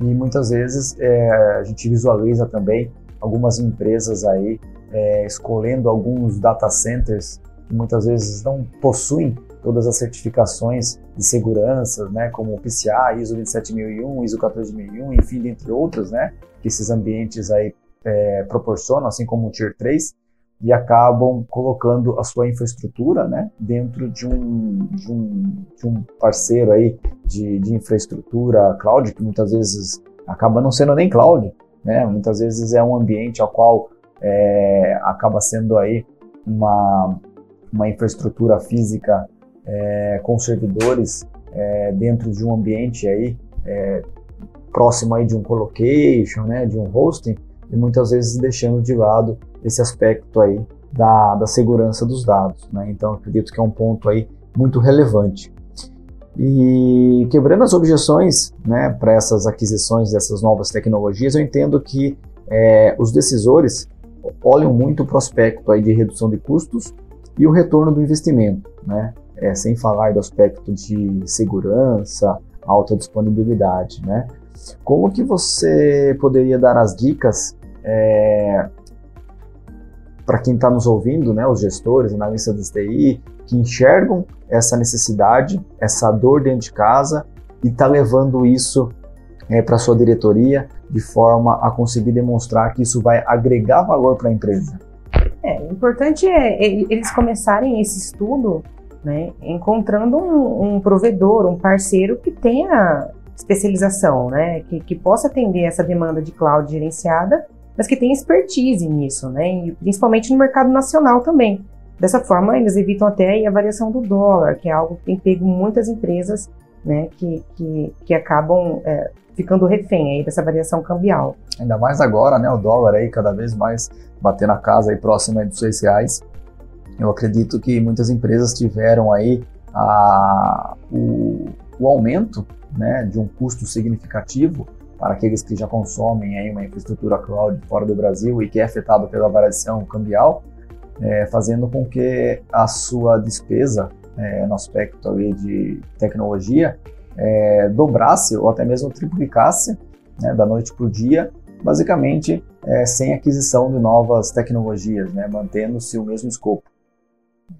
e 0.00 0.04
muitas 0.04 0.50
vezes 0.50 0.98
é, 1.00 1.30
a 1.30 1.62
gente 1.64 1.88
visualiza 1.88 2.46
também 2.46 2.90
algumas 3.20 3.58
empresas 3.58 4.24
aí 4.24 4.60
é, 4.92 5.26
escolhendo 5.26 5.88
alguns 5.88 6.38
data 6.38 6.68
centers 6.68 7.40
muitas 7.70 8.06
vezes 8.06 8.42
não 8.42 8.64
possuem 8.80 9.36
todas 9.62 9.86
as 9.86 9.96
certificações 9.96 11.00
de 11.16 11.24
segurança, 11.24 12.08
né, 12.10 12.28
como 12.28 12.54
o 12.54 12.60
PCI, 12.60 13.20
ISO 13.20 13.34
27001, 13.34 14.24
ISO 14.24 14.38
14001, 14.38 15.14
enfim, 15.14 15.40
dentre 15.40 15.72
outros, 15.72 16.10
né, 16.10 16.34
que 16.60 16.68
esses 16.68 16.90
ambientes 16.90 17.50
aí 17.50 17.74
é, 18.04 18.44
proporcionam, 18.44 19.06
assim 19.06 19.24
como 19.24 19.48
o 19.48 19.50
Tier 19.50 19.74
3, 19.76 20.14
e 20.60 20.72
acabam 20.72 21.44
colocando 21.48 22.18
a 22.18 22.24
sua 22.24 22.48
infraestrutura 22.48 23.26
né, 23.26 23.50
dentro 23.58 24.08
de 24.08 24.26
um, 24.26 24.86
de 24.86 25.10
um, 25.10 25.64
de 25.76 25.86
um 25.86 26.02
parceiro 26.18 26.72
aí 26.72 26.98
de, 27.24 27.58
de 27.58 27.74
infraestrutura 27.74 28.74
cloud, 28.80 29.12
que 29.14 29.22
muitas 29.22 29.52
vezes 29.52 30.02
acaba 30.26 30.60
não 30.60 30.70
sendo 30.70 30.94
nem 30.94 31.08
cloud, 31.08 31.52
né? 31.84 32.06
muitas 32.06 32.38
vezes 32.38 32.72
é 32.72 32.82
um 32.82 32.96
ambiente 32.96 33.42
ao 33.42 33.48
qual 33.48 33.90
é, 34.20 34.98
acaba 35.02 35.40
sendo 35.40 35.76
aí 35.76 36.04
uma, 36.46 37.18
uma 37.74 37.88
infraestrutura 37.88 38.60
física 38.60 39.28
é, 39.66 40.20
com 40.22 40.38
servidores 40.38 41.26
é, 41.52 41.92
dentro 41.92 42.30
de 42.30 42.44
um 42.44 42.54
ambiente 42.54 43.08
aí 43.08 43.36
é, 43.66 44.02
próximo 44.72 45.14
aí 45.14 45.26
de 45.26 45.36
um 45.36 45.42
colocation, 45.42 46.44
né, 46.44 46.66
de 46.66 46.78
um 46.78 46.88
hosting, 46.92 47.36
e 47.70 47.76
muitas 47.76 48.10
vezes 48.10 48.38
deixando 48.38 48.80
de 48.80 48.94
lado 48.94 49.36
esse 49.64 49.80
aspecto 49.82 50.40
aí 50.40 50.60
da, 50.92 51.34
da 51.36 51.46
segurança 51.46 52.06
dos 52.06 52.24
dados. 52.24 52.68
Né? 52.72 52.90
Então, 52.90 53.14
acredito 53.14 53.52
que 53.52 53.58
é 53.58 53.62
um 53.62 53.70
ponto 53.70 54.08
aí 54.08 54.28
muito 54.56 54.78
relevante. 54.78 55.52
E 56.36 57.26
quebrando 57.30 57.62
as 57.62 57.72
objeções 57.72 58.52
né, 58.66 58.90
para 58.90 59.12
essas 59.12 59.46
aquisições 59.46 60.10
dessas 60.12 60.42
novas 60.42 60.70
tecnologias, 60.70 61.34
eu 61.34 61.40
entendo 61.40 61.80
que 61.80 62.18
é, 62.48 62.94
os 62.98 63.12
decisores 63.12 63.88
olham 64.42 64.72
muito 64.72 65.04
o 65.04 65.06
prospecto 65.06 65.70
aí 65.70 65.80
de 65.80 65.92
redução 65.92 66.28
de 66.28 66.38
custos 66.38 66.92
e 67.38 67.46
o 67.46 67.50
retorno 67.50 67.92
do 67.92 68.02
investimento, 68.02 68.70
né? 68.86 69.14
É, 69.36 69.54
sem 69.54 69.74
falar 69.76 70.12
do 70.12 70.20
aspecto 70.20 70.72
de 70.72 71.22
segurança, 71.26 72.38
alta 72.62 72.96
disponibilidade, 72.96 74.00
né? 74.06 74.28
Como 74.84 75.10
que 75.10 75.22
você 75.24 76.16
poderia 76.20 76.58
dar 76.58 76.76
as 76.76 76.94
dicas 76.94 77.56
é, 77.82 78.68
para 80.24 80.38
quem 80.38 80.54
está 80.54 80.70
nos 80.70 80.86
ouvindo, 80.86 81.34
né, 81.34 81.46
os 81.46 81.60
gestores, 81.60 82.14
analistas 82.14 82.56
de 82.56 82.72
TI, 82.72 83.22
que 83.46 83.56
enxergam 83.56 84.24
essa 84.48 84.76
necessidade, 84.76 85.64
essa 85.78 86.10
dor 86.10 86.42
dentro 86.42 86.60
de 86.60 86.72
casa 86.72 87.26
e 87.62 87.68
está 87.68 87.86
levando 87.86 88.46
isso 88.46 88.88
é, 89.48 89.60
para 89.60 89.76
sua 89.76 89.96
diretoria 89.96 90.68
de 90.88 91.00
forma 91.00 91.58
a 91.66 91.70
conseguir 91.70 92.12
demonstrar 92.12 92.72
que 92.72 92.82
isso 92.82 93.02
vai 93.02 93.22
agregar 93.26 93.82
valor 93.82 94.16
para 94.16 94.30
a 94.30 94.32
empresa? 94.32 94.78
É, 95.64 95.68
o 95.68 95.72
importante 95.72 96.26
é 96.26 96.64
eles 96.64 97.10
começarem 97.10 97.80
esse 97.80 97.98
estudo 97.98 98.62
né, 99.04 99.32
encontrando 99.42 100.16
um, 100.16 100.76
um 100.76 100.80
provedor, 100.80 101.46
um 101.46 101.58
parceiro 101.58 102.16
que 102.16 102.30
tenha 102.30 103.10
especialização, 103.36 104.30
né, 104.30 104.60
que, 104.60 104.80
que 104.80 104.94
possa 104.94 105.28
atender 105.28 105.64
essa 105.64 105.84
demanda 105.84 106.22
de 106.22 106.32
cloud 106.32 106.70
gerenciada, 106.70 107.46
mas 107.76 107.86
que 107.86 107.96
tenha 107.96 108.12
expertise 108.12 108.88
nisso, 108.88 109.28
né, 109.28 109.66
e 109.66 109.72
principalmente 109.72 110.30
no 110.32 110.38
mercado 110.38 110.70
nacional 110.70 111.20
também. 111.20 111.64
Dessa 111.98 112.20
forma, 112.20 112.56
eles 112.56 112.76
evitam 112.76 113.06
até 113.06 113.46
a 113.46 113.50
variação 113.50 113.90
do 113.90 114.00
dólar, 114.00 114.56
que 114.56 114.68
é 114.68 114.72
algo 114.72 114.96
que 114.96 115.04
tem 115.04 115.18
pego 115.18 115.44
muitas 115.44 115.88
empresas 115.88 116.50
né, 116.84 117.08
que, 117.16 117.44
que, 117.56 117.94
que 118.04 118.14
acabam 118.14 118.80
é, 118.84 119.10
ficando 119.34 119.66
refém 119.66 120.18
aí 120.18 120.24
dessa 120.24 120.42
variação 120.42 120.82
cambial. 120.82 121.36
Ainda 121.58 121.78
mais 121.78 122.00
agora, 122.00 122.38
né, 122.38 122.48
o 122.50 122.56
dólar 122.56 122.94
aí 122.94 123.08
cada 123.08 123.32
vez 123.32 123.54
mais 123.54 123.90
batendo 124.20 124.48
na 124.48 124.58
casa 124.58 124.92
aí 124.92 124.96
próximo 124.96 125.40
aí 125.40 125.46
dos 125.46 125.58
seis 125.58 125.80
reais. 125.82 126.22
Eu 126.98 127.10
acredito 127.10 127.58
que 127.58 127.80
muitas 127.80 128.10
empresas 128.10 128.54
tiveram 128.54 129.12
aí 129.12 129.42
a, 129.72 130.76
o, 130.92 131.46
o 131.78 131.88
aumento 131.88 132.46
né, 132.76 133.04
de 133.04 133.18
um 133.18 133.26
custo 133.26 133.66
significativo 133.66 134.66
para 134.98 135.14
aqueles 135.14 135.42
que 135.42 135.56
já 135.56 135.66
consomem 135.66 136.38
aí 136.38 136.50
uma 136.50 136.64
infraestrutura 136.64 137.18
cloud 137.18 137.60
fora 137.66 137.84
do 137.84 137.94
Brasil 137.94 138.42
e 138.42 138.48
que 138.48 138.60
é 138.60 138.64
afetado 138.64 139.08
pela 139.08 139.28
variação 139.28 139.84
cambial, 139.84 140.42
é, 141.00 141.26
fazendo 141.26 141.68
com 141.68 141.84
que 141.84 142.40
a 142.52 142.66
sua 142.68 143.18
despesa 143.18 143.88
é, 144.16 144.46
no 144.46 144.54
aspecto 144.54 145.08
ali 145.08 145.32
de 145.32 145.80
tecnologia 145.98 146.78
é, 147.16 147.68
dobrasse 147.68 148.36
ou 148.36 148.48
até 148.48 148.64
mesmo 148.64 148.90
triplicasse 148.90 149.78
né, 150.20 150.34
da 150.34 150.46
noite 150.46 150.72
para 150.74 150.86
o 150.86 150.90
dia, 150.90 151.30
basicamente 151.62 152.44
é, 152.66 152.86
sem 152.86 153.14
aquisição 153.14 153.70
de 153.70 153.78
novas 153.78 154.30
tecnologias, 154.30 155.12
né, 155.12 155.28
mantendo-se 155.28 155.98
o 155.98 156.04
mesmo 156.04 156.28
escopo. 156.28 156.64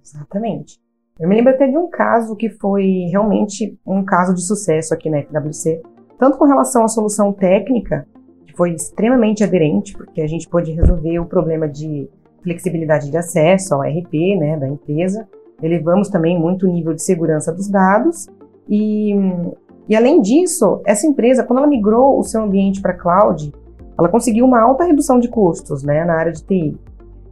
Exatamente. 0.03 0.79
Eu 1.19 1.29
me 1.29 1.37
lembro 1.37 1.53
até 1.53 1.69
de 1.69 1.77
um 1.77 1.89
caso 1.89 2.35
que 2.35 2.51
foi 2.51 3.07
realmente 3.11 3.79
um 3.87 4.05
caso 4.05 4.35
de 4.35 4.45
sucesso 4.45 4.93
aqui 4.93 5.09
na 5.09 5.23
FWC, 5.23 5.81
tanto 6.19 6.39
com 6.39 6.45
relação 6.45 6.85
à 6.85 6.89
solução 6.89 7.33
técnica, 7.33 8.07
que 8.47 8.57
foi 8.57 8.73
extremamente 8.73 9.45
aderente, 9.45 9.93
porque 9.93 10.21
a 10.21 10.27
gente 10.27 10.49
pôde 10.49 10.73
resolver 10.73 11.19
o 11.21 11.27
problema 11.27 11.69
de 11.69 12.09
flexibilidade 12.43 13.11
de 13.11 13.17
acesso 13.17 13.75
ao 13.75 13.83
RP 13.83 14.37
né, 14.39 14.57
da 14.57 14.69
empresa, 14.69 15.29
elevamos 15.63 16.09
também 16.09 16.39
muito 16.39 16.67
o 16.67 16.71
nível 16.71 16.93
de 16.95 17.03
segurança 17.03 17.53
dos 17.53 17.69
dados 17.69 18.29
e, 18.69 19.15
e 19.89 19.95
além 19.95 20.21
disso, 20.21 20.81
essa 20.85 21.07
empresa, 21.07 21.45
quando 21.45 21.59
ela 21.59 21.69
migrou 21.69 22.19
o 22.19 22.23
seu 22.23 22.43
ambiente 22.43 22.81
para 22.81 22.95
cloud, 22.95 23.53
ela 23.99 24.09
conseguiu 24.09 24.45
uma 24.45 24.61
alta 24.61 24.85
redução 24.85 25.19
de 25.19 25.29
custos 25.29 25.83
né, 25.83 26.05
na 26.05 26.15
área 26.15 26.33
de 26.33 26.43
TI. 26.43 26.77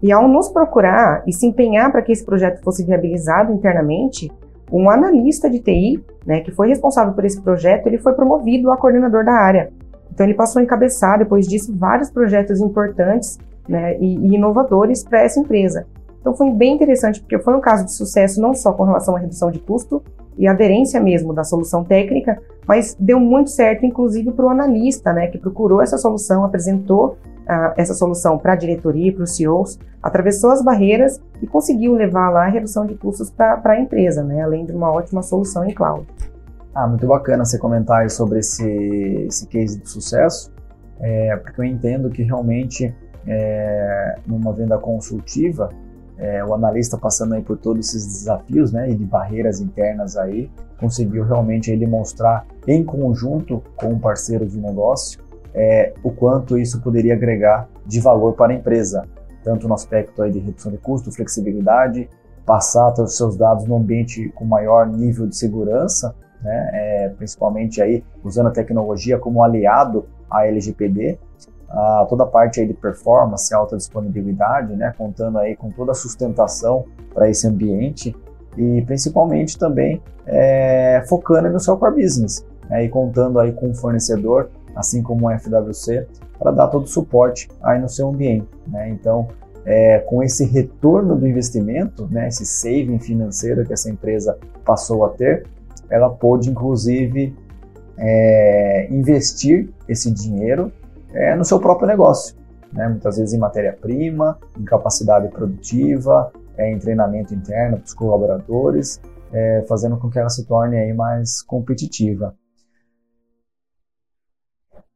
E 0.02 0.10
ao 0.10 0.26
nos 0.26 0.48
procurar 0.48 1.22
e 1.26 1.32
se 1.32 1.46
empenhar 1.46 1.90
para 1.90 2.02
que 2.02 2.12
esse 2.12 2.24
projeto 2.24 2.62
fosse 2.62 2.84
viabilizado 2.84 3.52
internamente, 3.52 4.30
um 4.70 4.90
analista 4.90 5.48
de 5.48 5.60
TI, 5.60 6.02
né, 6.26 6.40
que 6.40 6.50
foi 6.50 6.68
responsável 6.68 7.12
por 7.12 7.24
esse 7.24 7.40
projeto, 7.40 7.86
ele 7.86 7.98
foi 7.98 8.12
promovido 8.14 8.70
a 8.70 8.76
coordenador 8.76 9.24
da 9.24 9.32
área. 9.32 9.70
Então 10.12 10.26
ele 10.26 10.34
passou 10.34 10.60
a 10.60 10.62
encabeçar, 10.62 11.18
depois 11.18 11.46
disso, 11.46 11.74
vários 11.76 12.10
projetos 12.10 12.60
importantes 12.60 13.38
né, 13.68 13.96
e, 13.98 14.16
e 14.18 14.34
inovadores 14.34 15.04
para 15.04 15.22
essa 15.22 15.40
empresa. 15.40 15.86
Então 16.22 16.34
foi 16.34 16.50
bem 16.52 16.74
interessante, 16.74 17.20
porque 17.20 17.36
foi 17.40 17.54
um 17.54 17.60
caso 17.60 17.84
de 17.84 17.92
sucesso 17.92 18.40
não 18.40 18.54
só 18.54 18.72
com 18.72 18.84
relação 18.84 19.16
à 19.16 19.18
redução 19.18 19.50
de 19.50 19.58
custo 19.58 20.00
e 20.38 20.46
aderência 20.46 21.00
mesmo 21.00 21.34
da 21.34 21.42
solução 21.42 21.82
técnica, 21.82 22.40
mas 22.66 22.96
deu 22.98 23.18
muito 23.18 23.50
certo, 23.50 23.84
inclusive, 23.84 24.30
para 24.30 24.46
o 24.46 24.48
analista, 24.48 25.12
né, 25.12 25.26
que 25.26 25.36
procurou 25.36 25.82
essa 25.82 25.98
solução, 25.98 26.44
apresentou 26.44 27.18
uh, 27.42 27.74
essa 27.76 27.92
solução 27.92 28.38
para 28.38 28.52
a 28.52 28.56
diretoria, 28.56 29.12
para 29.12 29.24
os 29.24 29.36
CEOs, 29.36 29.80
atravessou 30.00 30.50
as 30.52 30.62
barreiras 30.62 31.20
e 31.42 31.46
conseguiu 31.46 31.92
levar 31.94 32.30
lá 32.30 32.46
a 32.46 32.48
redução 32.48 32.86
de 32.86 32.94
custos 32.94 33.28
para 33.28 33.60
a 33.64 33.80
empresa, 33.80 34.22
né, 34.22 34.42
além 34.42 34.64
de 34.64 34.72
uma 34.72 34.92
ótima 34.92 35.22
solução 35.22 35.64
em 35.64 35.74
cloud. 35.74 36.06
Ah, 36.72 36.86
muito 36.86 37.06
bacana 37.06 37.44
você 37.44 37.58
comentar 37.58 38.08
sobre 38.10 38.38
esse, 38.38 39.26
esse 39.28 39.46
case 39.48 39.78
de 39.78 39.90
sucesso, 39.90 40.52
é, 41.00 41.36
porque 41.36 41.60
eu 41.60 41.64
entendo 41.64 42.08
que 42.08 42.22
realmente 42.22 42.94
é, 43.26 44.16
numa 44.26 44.52
venda 44.52 44.78
consultiva, 44.78 45.68
é, 46.22 46.44
o 46.44 46.54
analista 46.54 46.96
passando 46.96 47.34
aí 47.34 47.42
por 47.42 47.58
todos 47.58 47.88
esses 47.88 48.06
desafios, 48.06 48.72
né, 48.72 48.88
e 48.88 48.94
de 48.94 49.04
barreiras 49.04 49.60
internas 49.60 50.16
aí, 50.16 50.48
conseguiu 50.78 51.24
realmente 51.24 51.70
ele 51.70 51.84
mostrar 51.84 52.46
em 52.66 52.84
conjunto 52.84 53.60
com 53.74 53.88
um 53.88 53.98
parceiro 53.98 54.46
de 54.46 54.56
negócio 54.56 55.20
é, 55.52 55.92
o 56.02 56.12
quanto 56.12 56.56
isso 56.56 56.80
poderia 56.80 57.14
agregar 57.14 57.68
de 57.84 58.00
valor 58.00 58.34
para 58.34 58.52
a 58.52 58.56
empresa, 58.56 59.04
tanto 59.42 59.66
no 59.66 59.74
aspecto 59.74 60.22
aí 60.22 60.30
de 60.30 60.38
redução 60.38 60.70
de 60.70 60.78
custo, 60.78 61.10
flexibilidade, 61.10 62.08
passar 62.46 62.92
os 63.00 63.16
seus 63.16 63.36
dados 63.36 63.64
no 63.64 63.76
ambiente 63.76 64.28
com 64.36 64.44
maior 64.44 64.86
nível 64.86 65.26
de 65.26 65.36
segurança, 65.36 66.14
né, 66.40 66.70
é, 66.72 67.08
principalmente 67.16 67.82
aí 67.82 68.04
usando 68.22 68.46
a 68.46 68.52
tecnologia 68.52 69.18
como 69.18 69.42
aliado 69.42 70.06
à 70.30 70.46
LGPD, 70.46 71.18
a 71.72 72.06
toda 72.08 72.24
a 72.24 72.26
parte 72.26 72.60
aí 72.60 72.66
de 72.66 72.74
performance, 72.74 73.52
alta 73.54 73.76
disponibilidade, 73.76 74.76
né, 74.76 74.92
contando 74.96 75.38
aí 75.38 75.56
com 75.56 75.70
toda 75.70 75.92
a 75.92 75.94
sustentação 75.94 76.84
para 77.14 77.30
esse 77.30 77.46
ambiente 77.46 78.14
e 78.56 78.82
principalmente 78.82 79.58
também 79.58 80.02
é, 80.26 81.02
focando 81.08 81.48
no 81.48 81.58
seu 81.58 81.76
core 81.78 82.02
business 82.02 82.46
né, 82.68 82.84
e 82.84 82.88
contando 82.88 83.38
aí 83.40 83.52
com 83.52 83.68
um 83.70 83.74
fornecedor, 83.74 84.50
assim 84.76 85.02
como 85.02 85.28
o 85.28 85.38
FWC, 85.38 86.06
para 86.38 86.50
dar 86.50 86.68
todo 86.68 86.84
o 86.84 86.88
suporte 86.88 87.48
aí 87.62 87.80
no 87.80 87.88
seu 87.88 88.08
ambiente. 88.08 88.48
Né? 88.66 88.90
Então, 88.90 89.28
é, 89.64 90.00
com 90.00 90.22
esse 90.22 90.44
retorno 90.44 91.16
do 91.16 91.26
investimento, 91.26 92.06
né, 92.11 92.28
esse 92.28 92.44
saving 92.44 92.98
financeiro 92.98 93.64
que 93.64 93.72
essa 93.72 93.88
empresa 93.88 94.37
passou 94.64 95.04
a 95.06 95.08
ter, 95.11 95.46
ela 95.88 96.11
pôde 96.11 96.50
inclusive 96.50 97.35
é, 97.96 98.88
investir 98.90 99.70
esse 99.88 100.11
dinheiro 100.11 100.72
é, 101.14 101.35
no 101.37 101.44
seu 101.44 101.59
próprio 101.61 101.87
negócio. 101.87 102.37
Né? 102.72 102.88
Muitas 102.88 103.16
vezes 103.16 103.35
em 103.35 103.38
matéria-prima, 103.38 104.38
em 104.59 104.64
capacidade 104.64 105.29
produtiva, 105.29 106.33
é, 106.57 106.70
em 106.70 106.79
treinamento 106.79 107.35
interno 107.35 107.77
para 107.77 107.87
os 107.87 107.94
colaboradores, 107.94 109.01
é, 109.33 109.64
fazendo 109.68 109.96
com 109.96 110.11
que 110.11 110.18
ela 110.18 110.29
se 110.29 110.46
torne 110.46 110.77
aí 110.77 110.92
mais 110.92 111.42
competitiva. 111.42 112.35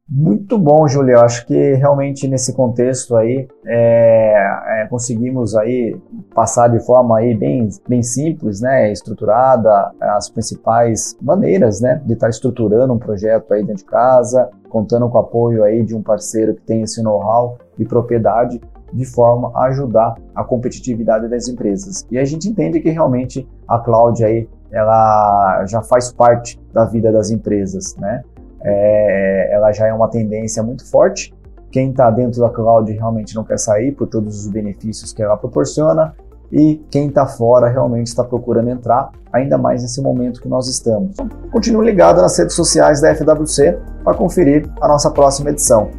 Muito 0.09 0.57
bom, 0.57 0.87
Júlio. 0.87 1.15
Eu 1.15 1.21
acho 1.21 1.45
que 1.45 1.73
realmente 1.73 2.29
nesse 2.29 2.53
contexto 2.53 3.13
aí 3.17 3.45
é, 3.65 4.83
é, 4.83 4.87
conseguimos 4.87 5.53
aí 5.53 5.99
passar 6.33 6.69
de 6.69 6.79
forma 6.79 7.17
aí 7.17 7.35
bem, 7.35 7.67
bem 7.89 8.01
simples, 8.01 8.61
né, 8.61 8.89
estruturada, 8.89 9.91
as 9.99 10.29
principais 10.29 11.17
maneiras, 11.21 11.81
né, 11.81 12.01
de 12.05 12.13
estar 12.13 12.29
estruturando 12.29 12.93
um 12.93 12.97
projeto 12.97 13.53
aí 13.53 13.61
dentro 13.61 13.83
de 13.83 13.85
casa, 13.85 14.49
contando 14.69 15.09
com 15.09 15.17
o 15.17 15.21
apoio 15.21 15.63
aí 15.63 15.83
de 15.83 15.93
um 15.93 16.01
parceiro 16.01 16.55
que 16.55 16.61
tem 16.61 16.83
esse 16.83 17.03
know-how 17.03 17.57
e 17.77 17.83
propriedade 17.83 18.61
de 18.93 19.05
forma 19.05 19.51
a 19.53 19.65
ajudar 19.65 20.15
a 20.33 20.41
competitividade 20.41 21.27
das 21.27 21.49
empresas. 21.49 22.07
E 22.09 22.17
a 22.17 22.23
gente 22.23 22.47
entende 22.47 22.79
que 22.79 22.89
realmente 22.89 23.45
a 23.67 23.77
cloud 23.77 24.23
aí 24.23 24.47
ela 24.71 25.65
já 25.65 25.81
faz 25.81 26.13
parte 26.13 26.57
da 26.73 26.85
vida 26.85 27.11
das 27.11 27.29
empresas, 27.29 27.95
né? 27.97 28.21
É, 28.63 29.49
ela 29.53 29.71
já 29.71 29.87
é 29.87 29.93
uma 29.93 30.09
tendência 30.09 30.61
muito 30.63 30.89
forte. 30.89 31.33
Quem 31.71 31.91
está 31.91 32.09
dentro 32.09 32.39
da 32.41 32.49
cloud 32.49 32.91
realmente 32.91 33.35
não 33.35 33.43
quer 33.43 33.59
sair 33.59 33.91
por 33.91 34.07
todos 34.07 34.45
os 34.45 34.47
benefícios 34.47 35.11
que 35.11 35.21
ela 35.21 35.37
proporciona, 35.37 36.13
e 36.51 36.81
quem 36.89 37.07
está 37.07 37.25
fora 37.25 37.67
realmente 37.67 38.07
está 38.07 38.23
procurando 38.23 38.69
entrar, 38.69 39.11
ainda 39.33 39.57
mais 39.57 39.81
nesse 39.81 40.01
momento 40.01 40.41
que 40.41 40.47
nós 40.47 40.67
estamos. 40.67 41.17
Continue 41.51 41.85
ligado 41.85 42.21
nas 42.21 42.37
redes 42.37 42.55
sociais 42.55 43.01
da 43.01 43.13
FWC 43.13 43.77
para 44.03 44.13
conferir 44.13 44.69
a 44.81 44.87
nossa 44.87 45.11
próxima 45.11 45.49
edição. 45.49 45.89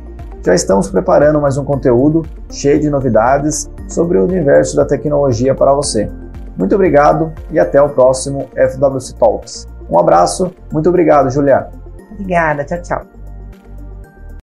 Já 0.44 0.54
estamos 0.54 0.88
preparando 0.88 1.40
mais 1.40 1.58
um 1.58 1.64
conteúdo 1.64 2.22
cheio 2.50 2.80
de 2.80 2.88
novidades 2.88 3.68
sobre 3.88 4.18
o 4.18 4.24
universo 4.24 4.76
da 4.76 4.84
tecnologia 4.84 5.54
para 5.54 5.74
você. 5.74 6.10
Muito 6.56 6.74
obrigado 6.74 7.32
e 7.50 7.58
até 7.58 7.80
o 7.82 7.90
próximo 7.90 8.48
FWC 8.54 9.14
Talks. 9.16 9.66
Um 9.90 9.98
abraço, 9.98 10.50
muito 10.72 10.88
obrigado, 10.88 11.30
Juliana. 11.30 11.87
Obrigada, 12.18 12.64
tchau, 12.66 12.82
tchau. 12.82 13.17